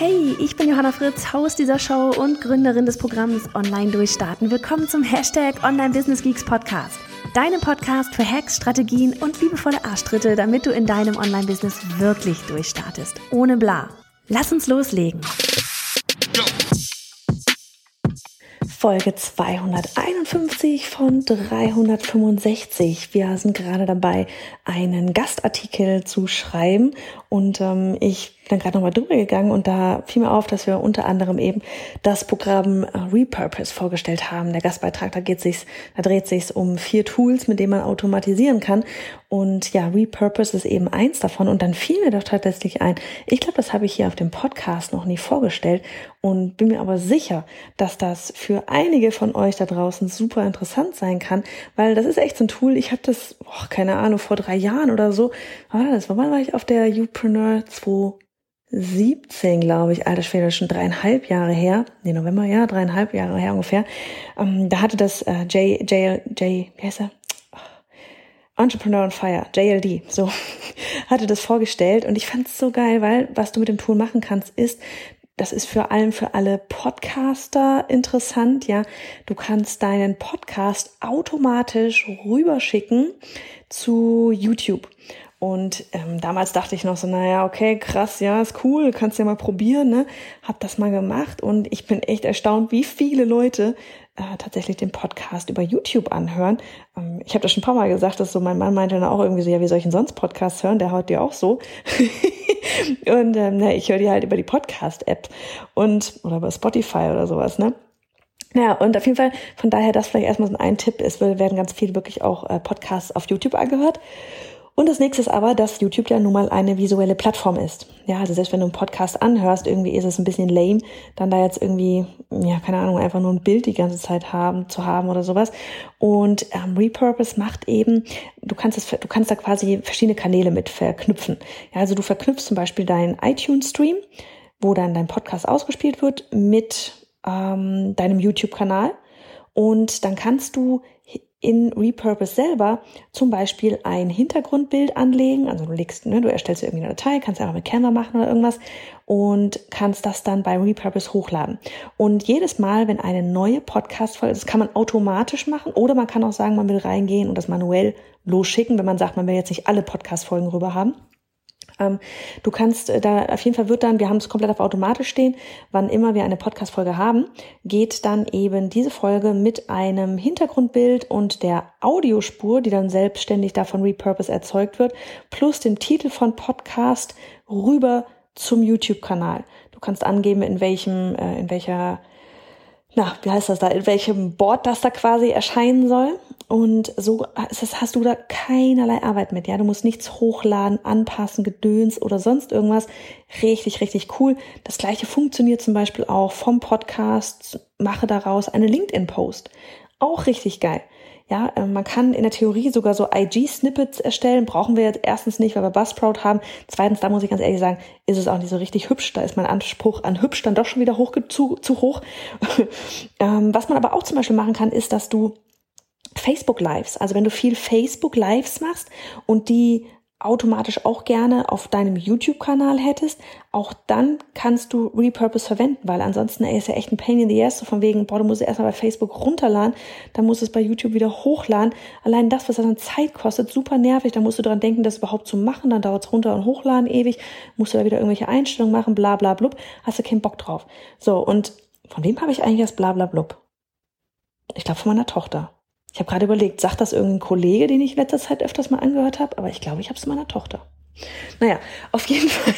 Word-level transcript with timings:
Hey, 0.00 0.36
ich 0.38 0.54
bin 0.54 0.68
Johanna 0.68 0.92
Fritz, 0.92 1.32
Haus 1.32 1.56
dieser 1.56 1.80
Show 1.80 2.12
und 2.16 2.40
Gründerin 2.40 2.86
des 2.86 2.98
Programms 2.98 3.52
Online 3.56 3.90
Durchstarten. 3.90 4.48
Willkommen 4.48 4.86
zum 4.86 5.02
Hashtag 5.02 5.64
Online 5.64 5.92
Business 5.92 6.22
Geeks 6.22 6.44
Podcast. 6.44 7.00
Deinem 7.34 7.60
Podcast 7.60 8.14
für 8.14 8.24
Hacks, 8.24 8.58
Strategien 8.58 9.14
und 9.14 9.40
liebevolle 9.40 9.84
Arschtritte, 9.84 10.36
damit 10.36 10.66
du 10.66 10.70
in 10.70 10.86
deinem 10.86 11.16
Online-Business 11.16 11.80
wirklich 11.98 12.38
durchstartest. 12.42 13.20
Ohne 13.32 13.56
bla. 13.56 13.88
Lass 14.28 14.52
uns 14.52 14.68
loslegen. 14.68 15.20
Folge 18.68 19.16
251 19.16 20.88
von 20.88 21.24
365. 21.24 23.12
Wir 23.14 23.36
sind 23.36 23.56
gerade 23.56 23.86
dabei, 23.86 24.28
einen 24.64 25.12
Gastartikel 25.12 26.04
zu 26.04 26.28
schreiben 26.28 26.92
und 27.28 27.60
ähm, 27.60 27.96
ich 27.98 28.37
bin 28.48 28.58
dann 28.58 28.60
gerade 28.60 28.76
nochmal 28.76 28.92
drüber 28.92 29.16
gegangen 29.16 29.50
und 29.50 29.66
da 29.66 30.02
fiel 30.06 30.22
mir 30.22 30.30
auf, 30.30 30.46
dass 30.46 30.66
wir 30.66 30.80
unter 30.80 31.04
anderem 31.04 31.38
eben 31.38 31.62
das 32.02 32.24
Programm 32.24 32.84
Repurpose 32.84 33.72
vorgestellt 33.72 34.30
haben. 34.30 34.52
Der 34.52 34.62
Gastbeitrag, 34.62 35.12
da 35.12 35.20
geht 35.20 35.40
sich's, 35.40 35.66
da 35.96 36.02
dreht 36.02 36.26
sich's 36.26 36.50
um 36.50 36.78
vier 36.78 37.04
Tools, 37.04 37.48
mit 37.48 37.60
denen 37.60 37.70
man 37.70 37.82
automatisieren 37.82 38.60
kann. 38.60 38.84
Und 39.28 39.74
ja, 39.74 39.88
Repurpose 39.88 40.56
ist 40.56 40.64
eben 40.64 40.88
eins 40.88 41.20
davon. 41.20 41.48
Und 41.48 41.60
dann 41.60 41.74
fiel 41.74 42.02
mir 42.02 42.10
doch 42.10 42.22
tatsächlich 42.22 42.80
ein, 42.80 42.94
ich 43.26 43.40
glaube, 43.40 43.56
das 43.56 43.72
habe 43.72 43.84
ich 43.84 43.92
hier 43.92 44.06
auf 44.06 44.16
dem 44.16 44.30
Podcast 44.30 44.92
noch 44.94 45.04
nie 45.04 45.18
vorgestellt 45.18 45.82
und 46.22 46.56
bin 46.56 46.68
mir 46.68 46.80
aber 46.80 46.98
sicher, 46.98 47.44
dass 47.76 47.98
das 47.98 48.32
für 48.34 48.64
einige 48.68 49.12
von 49.12 49.34
euch 49.34 49.56
da 49.56 49.66
draußen 49.66 50.08
super 50.08 50.46
interessant 50.46 50.96
sein 50.96 51.18
kann, 51.18 51.44
weil 51.76 51.94
das 51.94 52.06
ist 52.06 52.18
echt 52.18 52.38
so 52.38 52.44
ein 52.44 52.48
Tool. 52.48 52.76
Ich 52.76 52.90
habe 52.90 53.02
das, 53.04 53.36
oh, 53.44 53.66
keine 53.68 53.96
Ahnung, 53.96 54.18
vor 54.18 54.36
drei 54.36 54.56
Jahren 54.56 54.90
oder 54.90 55.12
so, 55.12 55.30
war 55.70 55.84
das, 55.90 56.08
wann 56.08 56.30
war 56.30 56.40
ich 56.40 56.54
auf 56.54 56.64
der 56.64 56.88
Upreneur 56.88 57.64
2017, 58.70 59.60
glaube 59.60 59.92
ich, 59.92 60.06
alter 60.06 60.22
Schwede, 60.22 60.50
schon 60.50 60.68
dreieinhalb 60.68 61.28
Jahre 61.28 61.52
her, 61.52 61.86
nee, 62.02 62.12
November, 62.12 62.44
ja, 62.44 62.66
dreieinhalb 62.66 63.14
Jahre 63.14 63.38
her 63.38 63.52
ungefähr, 63.52 63.84
ähm, 64.38 64.68
da 64.68 64.80
hatte 64.80 64.96
das 64.96 65.22
äh, 65.22 65.42
J, 65.44 65.90
J, 65.90 66.20
J, 66.38 66.68
wie 66.76 66.82
heißt 66.82 67.00
er? 67.00 67.10
Entrepreneur 68.56 69.04
on 69.04 69.10
Fire, 69.10 69.46
JLD, 69.54 70.10
so, 70.12 70.30
hatte 71.08 71.26
das 71.26 71.40
vorgestellt 71.40 72.04
und 72.04 72.16
ich 72.16 72.26
fand 72.26 72.48
es 72.48 72.58
so 72.58 72.70
geil, 72.70 73.00
weil 73.00 73.28
was 73.34 73.52
du 73.52 73.60
mit 73.60 73.68
dem 73.68 73.78
Tool 73.78 73.94
machen 73.94 74.20
kannst, 74.20 74.52
ist, 74.56 74.80
das 75.38 75.52
ist 75.52 75.66
vor 75.66 75.92
allem 75.92 76.10
für 76.10 76.34
alle 76.34 76.58
Podcaster 76.58 77.84
interessant, 77.88 78.66
ja. 78.66 78.82
Du 79.24 79.36
kannst 79.36 79.84
deinen 79.84 80.18
Podcast 80.18 80.96
automatisch 80.98 82.08
rüberschicken 82.24 83.12
zu 83.68 84.32
YouTube. 84.32 84.88
Und 85.40 85.84
ähm, 85.92 86.20
damals 86.20 86.52
dachte 86.52 86.74
ich 86.74 86.82
noch 86.82 86.96
so, 86.96 87.06
naja, 87.06 87.44
okay, 87.44 87.78
krass, 87.78 88.18
ja, 88.18 88.42
ist 88.42 88.64
cool, 88.64 88.90
kannst 88.90 89.20
ja 89.20 89.24
mal 89.24 89.36
probieren, 89.36 89.88
ne? 89.88 90.06
Hab 90.42 90.58
das 90.58 90.78
mal 90.78 90.90
gemacht 90.90 91.42
und 91.44 91.72
ich 91.72 91.86
bin 91.86 92.02
echt 92.02 92.24
erstaunt, 92.24 92.72
wie 92.72 92.82
viele 92.82 93.24
Leute 93.24 93.76
äh, 94.16 94.36
tatsächlich 94.36 94.78
den 94.78 94.90
Podcast 94.90 95.48
über 95.48 95.62
YouTube 95.62 96.10
anhören. 96.10 96.58
Ähm, 96.96 97.20
ich 97.24 97.34
habe 97.34 97.42
das 97.42 97.52
schon 97.52 97.60
ein 97.60 97.64
paar 97.66 97.74
Mal 97.74 97.88
gesagt, 97.88 98.18
dass 98.18 98.32
so 98.32 98.40
mein 98.40 98.58
Mann 98.58 98.74
meinte 98.74 98.96
dann 98.96 99.04
auch 99.04 99.20
irgendwie 99.20 99.42
so, 99.42 99.50
ja, 99.50 99.60
wie 99.60 99.68
soll 99.68 99.78
ich 99.78 99.84
denn 99.84 99.92
sonst 99.92 100.14
Podcasts 100.14 100.64
hören? 100.64 100.80
Der 100.80 100.90
haut 100.90 101.08
dir 101.08 101.22
auch 101.22 101.32
so. 101.32 101.60
und 103.06 103.36
ähm, 103.36 103.58
na, 103.58 103.72
ich 103.72 103.88
höre 103.90 103.98
die 103.98 104.10
halt 104.10 104.24
über 104.24 104.36
die 104.36 104.42
Podcast-App 104.42 105.28
und 105.74 106.18
oder 106.24 106.38
über 106.38 106.50
Spotify 106.50 107.10
oder 107.10 107.28
sowas, 107.28 107.60
ne? 107.60 107.74
Ja, 108.54 108.72
und 108.72 108.96
auf 108.96 109.04
jeden 109.06 109.16
Fall, 109.16 109.30
von 109.56 109.70
daher, 109.70 109.92
das 109.92 110.08
vielleicht 110.08 110.26
erstmal 110.26 110.50
so 110.50 110.56
ein 110.56 110.78
Tipp. 110.78 111.00
Es 111.00 111.20
werden 111.20 111.56
ganz 111.56 111.72
viele 111.72 111.94
wirklich 111.94 112.22
auch 112.22 112.48
äh, 112.48 112.58
Podcasts 112.58 113.14
auf 113.14 113.28
YouTube 113.28 113.54
angehört. 113.54 114.00
Und 114.78 114.88
das 114.88 115.00
nächste 115.00 115.20
ist 115.20 115.28
aber, 115.28 115.56
dass 115.56 115.80
YouTube 115.80 116.08
ja 116.08 116.20
nun 116.20 116.32
mal 116.32 116.50
eine 116.50 116.78
visuelle 116.78 117.16
Plattform 117.16 117.56
ist. 117.56 117.88
Ja, 118.06 118.20
also 118.20 118.32
selbst 118.32 118.52
wenn 118.52 118.60
du 118.60 118.66
einen 118.66 118.72
Podcast 118.72 119.20
anhörst, 119.20 119.66
irgendwie 119.66 119.96
ist 119.96 120.04
es 120.04 120.20
ein 120.20 120.24
bisschen 120.24 120.48
lame, 120.48 120.78
dann 121.16 121.32
da 121.32 121.42
jetzt 121.42 121.60
irgendwie, 121.60 122.06
ja, 122.30 122.60
keine 122.60 122.78
Ahnung, 122.78 122.96
einfach 122.96 123.18
nur 123.18 123.32
ein 123.32 123.40
Bild 123.40 123.66
die 123.66 123.74
ganze 123.74 123.98
Zeit 123.98 124.32
haben, 124.32 124.68
zu 124.68 124.86
haben 124.86 125.08
oder 125.08 125.24
sowas. 125.24 125.50
Und 125.98 126.46
ähm, 126.52 126.76
Repurpose 126.76 127.40
macht 127.40 127.66
eben, 127.66 128.04
du 128.42 128.54
kannst 128.54 128.78
es, 128.78 128.88
du 128.88 129.08
kannst 129.08 129.32
da 129.32 129.34
quasi 129.34 129.80
verschiedene 129.82 130.14
Kanäle 130.14 130.52
mit 130.52 130.68
verknüpfen. 130.68 131.38
Ja, 131.74 131.80
also 131.80 131.96
du 131.96 132.02
verknüpfst 132.02 132.46
zum 132.46 132.54
Beispiel 132.54 132.84
deinen 132.84 133.18
iTunes-Stream, 133.20 133.96
wo 134.60 134.74
dann 134.74 134.94
dein 134.94 135.08
Podcast 135.08 135.48
ausgespielt 135.48 136.02
wird, 136.02 136.28
mit 136.30 137.08
ähm, 137.26 137.96
deinem 137.96 138.20
YouTube-Kanal. 138.20 138.92
Und 139.54 140.04
dann 140.04 140.14
kannst 140.14 140.54
du 140.54 140.82
in 141.40 141.72
Repurpose 141.72 142.34
selber 142.34 142.80
zum 143.12 143.30
Beispiel 143.30 143.78
ein 143.84 144.10
Hintergrundbild 144.10 144.96
anlegen. 144.96 145.48
Also 145.48 145.66
du 145.66 145.72
legst, 145.72 146.04
ne, 146.04 146.20
du 146.20 146.30
erstellst 146.30 146.62
irgendwie 146.62 146.84
eine 146.84 146.94
Datei, 146.94 147.20
kannst 147.20 147.40
einfach 147.40 147.54
mit 147.54 147.64
Canva 147.64 147.90
machen 147.92 148.16
oder 148.16 148.28
irgendwas 148.28 148.58
und 149.04 149.60
kannst 149.70 150.04
das 150.04 150.24
dann 150.24 150.42
bei 150.42 150.58
Repurpose 150.58 151.12
hochladen. 151.12 151.58
Und 151.96 152.24
jedes 152.24 152.58
Mal, 152.58 152.88
wenn 152.88 152.98
eine 152.98 153.22
neue 153.22 153.60
Podcast-Folge, 153.60 154.34
das 154.34 154.46
kann 154.46 154.58
man 154.58 154.74
automatisch 154.74 155.46
machen 155.46 155.72
oder 155.72 155.94
man 155.94 156.08
kann 156.08 156.24
auch 156.24 156.32
sagen, 156.32 156.56
man 156.56 156.68
will 156.68 156.78
reingehen 156.78 157.28
und 157.28 157.36
das 157.36 157.48
manuell 157.48 157.94
losschicken, 158.24 158.76
wenn 158.76 158.84
man 158.84 158.98
sagt, 158.98 159.16
man 159.16 159.26
will 159.26 159.34
jetzt 159.34 159.50
nicht 159.50 159.68
alle 159.68 159.82
Podcast-Folgen 159.82 160.48
rüber 160.48 160.74
haben. 160.74 160.94
Ähm, 161.78 161.98
du 162.42 162.50
kannst 162.50 162.90
äh, 162.90 163.00
da, 163.00 163.26
auf 163.26 163.40
jeden 163.42 163.54
Fall 163.54 163.68
wird 163.68 163.82
dann, 163.82 164.00
wir 164.00 164.08
haben 164.08 164.16
es 164.16 164.28
komplett 164.28 164.50
auf 164.50 164.60
automatisch 164.60 165.08
stehen, 165.08 165.36
wann 165.70 165.88
immer 165.88 166.14
wir 166.14 166.24
eine 166.24 166.36
Podcast-Folge 166.36 166.96
haben, 166.96 167.26
geht 167.64 168.04
dann 168.04 168.26
eben 168.32 168.70
diese 168.70 168.90
Folge 168.90 169.34
mit 169.34 169.70
einem 169.70 170.18
Hintergrundbild 170.18 171.10
und 171.10 171.42
der 171.42 171.72
Audiospur, 171.80 172.60
die 172.60 172.70
dann 172.70 172.90
selbstständig 172.90 173.52
davon 173.52 173.82
Repurpose 173.82 174.30
erzeugt 174.30 174.78
wird, 174.78 174.92
plus 175.30 175.60
dem 175.60 175.78
Titel 175.78 176.10
von 176.10 176.36
Podcast 176.36 177.14
rüber 177.48 178.06
zum 178.34 178.62
YouTube-Kanal. 178.62 179.44
Du 179.72 179.80
kannst 179.80 180.04
angeben, 180.04 180.42
in 180.42 180.60
welchem, 180.60 181.14
äh, 181.14 181.38
in 181.38 181.50
welcher 181.50 182.00
na, 182.98 183.16
wie 183.22 183.30
heißt 183.30 183.48
das 183.48 183.60
da, 183.60 183.68
in 183.68 183.86
welchem 183.86 184.32
Board 184.32 184.66
das 184.66 184.80
da 184.80 184.90
quasi 184.90 185.30
erscheinen 185.30 185.88
soll. 185.88 186.18
Und 186.48 186.92
so 186.96 187.24
hast 187.36 187.94
du 187.94 188.02
da 188.02 188.16
keinerlei 188.16 189.02
Arbeit 189.02 189.32
mit. 189.32 189.46
Ja, 189.46 189.56
du 189.56 189.62
musst 189.62 189.84
nichts 189.84 190.14
hochladen, 190.14 190.84
anpassen, 190.84 191.44
Gedöns 191.44 192.02
oder 192.02 192.18
sonst 192.18 192.50
irgendwas. 192.50 192.88
Richtig, 193.40 193.80
richtig 193.80 194.18
cool. 194.18 194.36
Das 194.64 194.78
gleiche 194.78 195.06
funktioniert 195.06 195.62
zum 195.62 195.74
Beispiel 195.74 196.06
auch 196.06 196.32
vom 196.32 196.58
Podcast. 196.58 197.60
Mache 197.78 198.08
daraus 198.08 198.48
eine 198.48 198.66
LinkedIn-Post. 198.66 199.50
Auch 200.00 200.26
richtig 200.26 200.58
geil. 200.58 200.80
Ja, 201.30 201.52
äh, 201.56 201.66
man 201.66 201.84
kann 201.84 202.14
in 202.14 202.22
der 202.22 202.30
Theorie 202.30 202.70
sogar 202.70 202.94
so 202.94 203.06
IG-Snippets 203.14 204.00
erstellen. 204.00 204.46
Brauchen 204.46 204.76
wir 204.76 204.84
jetzt 204.84 205.00
erstens 205.02 205.38
nicht, 205.38 205.56
weil 205.56 205.62
wir 205.62 205.70
Buzzsprout 205.70 206.24
haben. 206.24 206.40
Zweitens, 206.68 207.00
da 207.00 207.10
muss 207.10 207.22
ich 207.22 207.30
ganz 207.30 207.42
ehrlich 207.42 207.60
sagen, 207.60 207.78
ist 208.06 208.16
es 208.16 208.28
auch 208.28 208.38
nicht 208.38 208.48
so 208.48 208.56
richtig 208.56 208.88
hübsch. 208.88 209.12
Da 209.12 209.20
ist 209.20 209.36
mein 209.36 209.46
Anspruch 209.46 210.04
an 210.04 210.22
hübsch 210.22 210.42
dann 210.42 210.54
doch 210.54 210.64
schon 210.64 210.80
wieder 210.80 210.96
hoch, 210.96 211.12
zu, 211.28 211.56
zu 211.56 211.80
hoch. 211.82 212.00
ähm, 213.20 213.54
was 213.54 213.68
man 213.68 213.76
aber 213.76 213.92
auch 213.92 214.02
zum 214.02 214.16
Beispiel 214.16 214.36
machen 214.36 214.54
kann, 214.54 214.72
ist, 214.72 214.92
dass 214.92 215.10
du 215.10 215.34
Facebook 216.16 216.60
Lives, 216.60 216.96
also 216.96 217.14
wenn 217.14 217.24
du 217.24 217.30
viel 217.30 217.54
Facebook 217.54 218.16
Lives 218.16 218.60
machst 218.60 218.88
und 219.26 219.48
die 219.48 219.86
automatisch 220.20 220.84
auch 220.84 221.04
gerne 221.04 221.50
auf 221.50 221.68
deinem 221.68 221.94
YouTube-Kanal 221.94 222.78
hättest, 222.78 223.20
auch 223.52 223.72
dann 223.86 224.18
kannst 224.34 224.72
du 224.72 224.88
Repurpose 224.88 225.46
verwenden, 225.46 225.78
weil 225.84 226.00
ansonsten 226.00 226.42
ey, 226.42 226.58
ist 226.58 226.66
ja 226.66 226.74
echt 226.74 226.90
ein 226.90 226.96
Pain 226.96 227.20
in 227.20 227.28
the 227.28 227.42
ass, 227.44 227.58
so 227.60 227.64
von 227.64 227.82
wegen, 227.82 228.04
boah, 228.04 228.18
du 228.18 228.24
musst 228.24 228.40
es 228.40 228.48
erstmal 228.48 228.72
bei 228.72 228.76
Facebook 228.76 229.24
runterladen, 229.24 229.74
dann 230.14 230.26
musst 230.26 230.40
du 230.42 230.46
es 230.46 230.52
bei 230.52 230.60
YouTube 230.60 230.92
wieder 230.92 231.24
hochladen. 231.24 231.72
Allein 232.02 232.30
das, 232.30 232.48
was 232.48 232.56
das 232.56 232.66
an 232.66 232.76
Zeit 232.76 233.14
kostet, 233.14 233.50
super 233.50 233.78
nervig, 233.78 234.10
da 234.10 234.20
musst 234.20 234.38
du 234.38 234.42
dran 234.42 234.58
denken, 234.58 234.82
das 234.82 234.98
überhaupt 234.98 235.28
zu 235.28 235.36
machen, 235.36 235.70
dann 235.70 235.82
dauert 235.82 236.04
es 236.04 236.12
runter 236.12 236.34
und 236.34 236.44
hochladen 236.44 236.88
ewig, 236.88 237.18
musst 237.56 237.74
du 237.74 237.78
da 237.78 237.84
wieder 237.84 237.98
irgendwelche 237.98 238.28
Einstellungen 238.28 238.72
machen, 238.72 238.96
bla 238.96 239.14
bla 239.14 239.34
blub, 239.34 239.56
hast 239.84 240.00
du 240.00 240.02
keinen 240.02 240.20
Bock 240.20 240.36
drauf. 240.36 240.66
So, 240.98 241.18
und 241.24 241.52
von 241.88 242.02
wem 242.02 242.20
habe 242.20 242.32
ich 242.32 242.42
eigentlich 242.42 242.62
das 242.62 242.74
bla 242.74 242.92
bla 242.92 243.06
blub? 243.06 243.40
Ich 244.54 244.64
glaube 244.64 244.80
von 244.80 244.92
meiner 244.92 245.06
Tochter. 245.06 245.52
Ich 245.92 246.00
habe 246.00 246.10
gerade 246.10 246.26
überlegt, 246.26 246.60
sagt 246.60 246.80
das 246.80 246.92
irgendein 246.92 247.20
Kollege, 247.20 247.66
den 247.66 247.80
ich 247.80 247.96
letzter 247.96 248.18
Zeit 248.18 248.42
öfters 248.42 248.70
mal 248.70 248.78
angehört 248.78 249.20
habe, 249.20 249.38
aber 249.38 249.48
ich 249.48 249.60
glaube, 249.60 249.80
ich 249.80 249.88
habe 249.88 249.98
es 249.98 250.06
meiner 250.06 250.28
Tochter. 250.28 250.60
Naja, 251.40 251.60
auf 251.92 252.06
jeden 252.06 252.28
Fall, 252.28 252.54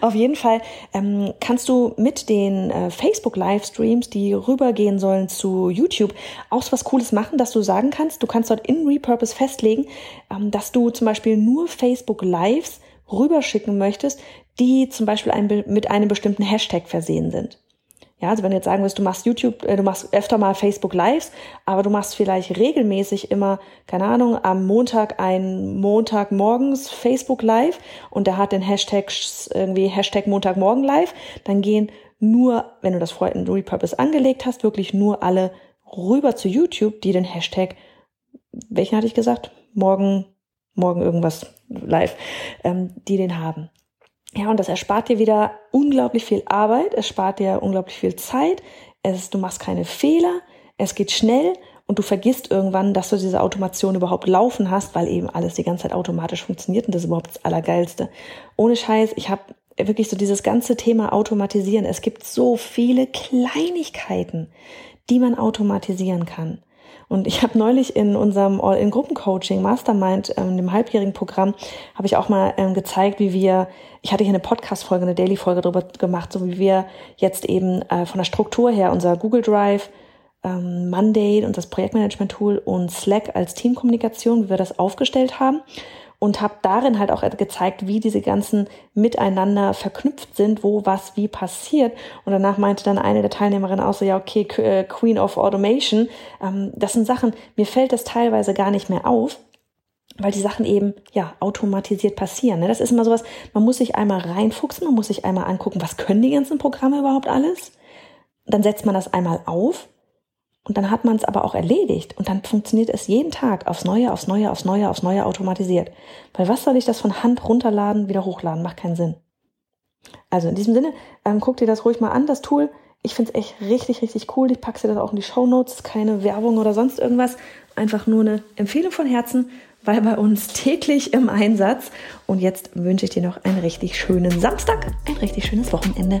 auf 0.00 0.14
jeden 0.14 0.36
Fall 0.36 0.62
ähm, 0.94 1.34
kannst 1.40 1.68
du 1.68 1.94
mit 1.96 2.28
den 2.28 2.70
äh, 2.70 2.90
Facebook-Livestreams, 2.90 4.10
die 4.10 4.32
rübergehen 4.32 4.98
sollen 4.98 5.28
zu 5.28 5.68
YouTube, 5.70 6.14
auch 6.48 6.62
so 6.62 6.72
was 6.72 6.84
Cooles 6.84 7.12
machen, 7.12 7.38
dass 7.38 7.52
du 7.52 7.62
sagen 7.62 7.90
kannst, 7.90 8.22
du 8.22 8.26
kannst 8.26 8.50
dort 8.50 8.66
in 8.66 8.86
Repurpose 8.86 9.34
festlegen, 9.34 9.86
ähm, 10.30 10.50
dass 10.50 10.72
du 10.72 10.90
zum 10.90 11.04
Beispiel 11.04 11.36
nur 11.36 11.68
Facebook-Lives 11.68 12.80
rüberschicken 13.10 13.76
möchtest, 13.76 14.20
die 14.58 14.88
zum 14.88 15.06
Beispiel 15.06 15.32
ein, 15.32 15.64
mit 15.66 15.90
einem 15.90 16.08
bestimmten 16.08 16.42
Hashtag 16.42 16.88
versehen 16.88 17.30
sind. 17.30 17.58
Ja, 18.20 18.28
also 18.28 18.42
wenn 18.42 18.50
du 18.50 18.56
jetzt 18.56 18.66
sagen 18.66 18.82
wirst, 18.82 18.98
du 18.98 19.02
machst 19.02 19.24
YouTube, 19.24 19.64
äh, 19.64 19.76
du 19.76 19.82
machst 19.82 20.12
öfter 20.12 20.36
mal 20.36 20.54
Facebook 20.54 20.92
Lives, 20.92 21.32
aber 21.64 21.82
du 21.82 21.88
machst 21.88 22.14
vielleicht 22.14 22.56
regelmäßig 22.56 23.30
immer, 23.30 23.58
keine 23.86 24.04
Ahnung, 24.04 24.38
am 24.42 24.66
Montag 24.66 25.18
ein 25.18 25.80
Montagmorgens 25.80 26.90
Facebook 26.90 27.42
Live 27.42 27.78
und 28.10 28.26
der 28.26 28.36
hat 28.36 28.52
den 28.52 28.60
Hashtag 28.60 29.10
irgendwie 29.54 29.86
Hashtag 29.86 30.26
Montagmorgen 30.26 30.84
Live, 30.84 31.14
dann 31.44 31.62
gehen 31.62 31.90
nur, 32.18 32.72
wenn 32.82 32.92
du 32.92 32.98
das 32.98 33.12
vorher 33.12 33.34
in 33.34 33.48
Repurpose 33.48 33.98
angelegt 33.98 34.44
hast, 34.44 34.62
wirklich 34.62 34.92
nur 34.92 35.22
alle 35.22 35.52
rüber 35.96 36.36
zu 36.36 36.48
YouTube, 36.48 37.00
die 37.00 37.12
den 37.12 37.24
Hashtag, 37.24 37.76
welchen 38.68 38.96
hatte 38.96 39.06
ich 39.06 39.14
gesagt? 39.14 39.50
Morgen, 39.72 40.26
morgen 40.74 41.00
irgendwas 41.00 41.54
live, 41.68 42.14
ähm, 42.64 42.90
die 43.08 43.16
den 43.16 43.38
haben. 43.38 43.70
Ja, 44.34 44.50
und 44.50 44.58
das 44.58 44.68
erspart 44.68 45.08
dir 45.08 45.18
wieder 45.18 45.52
unglaublich 45.72 46.24
viel 46.24 46.42
Arbeit, 46.46 46.94
es 46.94 47.08
spart 47.08 47.40
dir 47.40 47.62
unglaublich 47.62 47.96
viel 47.96 48.14
Zeit, 48.14 48.62
es, 49.02 49.30
du 49.30 49.38
machst 49.38 49.58
keine 49.58 49.84
Fehler, 49.84 50.40
es 50.78 50.94
geht 50.94 51.10
schnell 51.10 51.54
und 51.86 51.98
du 51.98 52.02
vergisst 52.02 52.50
irgendwann, 52.50 52.94
dass 52.94 53.10
du 53.10 53.16
diese 53.16 53.40
Automation 53.40 53.96
überhaupt 53.96 54.28
laufen 54.28 54.70
hast, 54.70 54.94
weil 54.94 55.08
eben 55.08 55.28
alles 55.28 55.54
die 55.54 55.64
ganze 55.64 55.82
Zeit 55.82 55.92
automatisch 55.92 56.44
funktioniert 56.44 56.86
und 56.86 56.94
das 56.94 57.02
ist 57.02 57.06
überhaupt 57.06 57.26
das 57.26 57.44
Allergeilste. 57.44 58.08
Ohne 58.56 58.76
Scheiß, 58.76 59.10
ich 59.16 59.28
habe 59.28 59.42
wirklich 59.76 60.08
so 60.08 60.16
dieses 60.16 60.42
ganze 60.42 60.76
Thema 60.76 61.12
Automatisieren. 61.12 61.84
Es 61.84 62.00
gibt 62.00 62.24
so 62.24 62.56
viele 62.56 63.06
Kleinigkeiten, 63.06 64.48
die 65.08 65.18
man 65.18 65.36
automatisieren 65.36 66.26
kann. 66.26 66.62
Und 67.08 67.26
ich 67.26 67.42
habe 67.42 67.58
neulich 67.58 67.96
in 67.96 68.16
unserem 68.16 68.60
All-in-Gruppencoaching 68.60 69.60
Mastermind, 69.62 70.34
ähm, 70.36 70.56
dem 70.56 70.72
halbjährigen 70.72 71.12
Programm, 71.12 71.54
habe 71.94 72.06
ich 72.06 72.16
auch 72.16 72.28
mal 72.28 72.54
ähm, 72.56 72.74
gezeigt, 72.74 73.18
wie 73.18 73.32
wir, 73.32 73.68
ich 74.02 74.12
hatte 74.12 74.22
hier 74.24 74.32
eine 74.32 74.40
Podcast-Folge, 74.40 75.04
eine 75.04 75.14
Daily-Folge 75.14 75.60
darüber 75.60 75.82
gemacht, 75.82 76.32
so 76.32 76.46
wie 76.46 76.58
wir 76.58 76.86
jetzt 77.16 77.44
eben 77.46 77.82
äh, 77.82 78.06
von 78.06 78.18
der 78.18 78.24
Struktur 78.24 78.70
her 78.70 78.92
unser 78.92 79.16
Google 79.16 79.42
Drive, 79.42 79.90
ähm, 80.44 80.88
Monday 80.88 81.46
das 81.50 81.66
Projektmanagement-Tool 81.66 82.58
und 82.64 82.90
Slack 82.90 83.34
als 83.34 83.54
Teamkommunikation, 83.54 84.44
wie 84.44 84.50
wir 84.50 84.56
das 84.56 84.78
aufgestellt 84.78 85.40
haben 85.40 85.62
und 86.20 86.42
habe 86.42 86.54
darin 86.62 86.98
halt 86.98 87.10
auch 87.10 87.22
gezeigt, 87.36 87.86
wie 87.86 87.98
diese 87.98 88.20
ganzen 88.20 88.68
miteinander 88.94 89.72
verknüpft 89.72 90.36
sind, 90.36 90.62
wo 90.62 90.84
was 90.84 91.16
wie 91.16 91.28
passiert. 91.28 91.96
Und 92.26 92.32
danach 92.32 92.58
meinte 92.58 92.84
dann 92.84 92.98
eine 92.98 93.22
der 93.22 93.30
Teilnehmerinnen 93.30 93.84
auch 93.84 93.94
so, 93.94 94.04
ja, 94.04 94.18
okay, 94.18 94.46
äh, 94.58 94.84
Queen 94.84 95.18
of 95.18 95.38
Automation, 95.38 96.08
ähm, 96.42 96.72
das 96.76 96.92
sind 96.92 97.06
Sachen, 97.06 97.32
mir 97.56 97.64
fällt 97.66 97.92
das 97.92 98.04
teilweise 98.04 98.52
gar 98.52 98.70
nicht 98.70 98.90
mehr 98.90 99.06
auf, 99.06 99.38
weil 100.18 100.30
die 100.30 100.42
Sachen 100.42 100.66
eben 100.66 100.92
ja 101.12 101.32
automatisiert 101.40 102.16
passieren. 102.16 102.60
Ne? 102.60 102.68
Das 102.68 102.80
ist 102.80 102.92
immer 102.92 103.06
sowas, 103.06 103.24
man 103.54 103.64
muss 103.64 103.78
sich 103.78 103.94
einmal 103.94 104.20
reinfuchsen, 104.20 104.86
man 104.86 104.94
muss 104.94 105.06
sich 105.06 105.24
einmal 105.24 105.46
angucken, 105.46 105.80
was 105.80 105.96
können 105.96 106.20
die 106.20 106.32
ganzen 106.32 106.58
Programme 106.58 106.98
überhaupt 106.98 107.28
alles. 107.28 107.72
Dann 108.44 108.62
setzt 108.62 108.84
man 108.84 108.94
das 108.94 109.10
einmal 109.14 109.40
auf 109.46 109.88
und 110.64 110.76
dann 110.76 110.90
hat 110.90 111.04
man 111.04 111.16
es 111.16 111.24
aber 111.24 111.44
auch 111.44 111.54
erledigt 111.54 112.16
und 112.18 112.28
dann 112.28 112.42
funktioniert 112.42 112.90
es 112.90 113.06
jeden 113.06 113.30
Tag 113.30 113.66
aufs 113.66 113.84
Neue, 113.84 114.12
aufs 114.12 114.26
Neue, 114.26 114.50
aufs 114.50 114.64
Neue, 114.64 114.88
aufs 114.90 115.02
Neue 115.02 115.24
automatisiert. 115.24 115.90
Weil 116.34 116.48
was 116.48 116.64
soll 116.64 116.76
ich 116.76 116.84
das 116.84 117.00
von 117.00 117.22
Hand 117.22 117.48
runterladen, 117.48 118.08
wieder 118.08 118.24
hochladen? 118.24 118.62
Macht 118.62 118.76
keinen 118.76 118.96
Sinn. 118.96 119.16
Also 120.28 120.48
in 120.48 120.54
diesem 120.54 120.74
Sinne, 120.74 120.92
ähm, 121.24 121.40
guck 121.40 121.56
dir 121.56 121.66
das 121.66 121.84
ruhig 121.84 122.00
mal 122.00 122.10
an, 122.10 122.26
das 122.26 122.42
Tool. 122.42 122.70
Ich 123.02 123.14
finde 123.14 123.32
es 123.32 123.38
echt 123.38 123.54
richtig, 123.62 124.02
richtig 124.02 124.36
cool. 124.36 124.50
Ich 124.52 124.60
packe 124.60 124.80
dir 124.80 124.88
das 124.88 124.98
auch 124.98 125.10
in 125.10 125.16
die 125.16 125.22
Show 125.22 125.46
Notes, 125.46 125.82
keine 125.82 126.22
Werbung 126.22 126.58
oder 126.58 126.74
sonst 126.74 126.98
irgendwas. 126.98 127.36
Einfach 127.74 128.06
nur 128.06 128.20
eine 128.20 128.42
Empfehlung 128.56 128.92
von 128.92 129.06
Herzen, 129.06 129.50
weil 129.82 130.02
bei 130.02 130.18
uns 130.18 130.48
täglich 130.48 131.14
im 131.14 131.30
Einsatz. 131.30 131.90
Und 132.26 132.40
jetzt 132.40 132.70
wünsche 132.74 133.06
ich 133.06 133.10
dir 133.10 133.22
noch 133.22 133.42
einen 133.44 133.60
richtig 133.60 133.98
schönen 133.98 134.40
Samstag, 134.40 134.92
ein 135.08 135.16
richtig 135.16 135.46
schönes 135.46 135.72
Wochenende. 135.72 136.20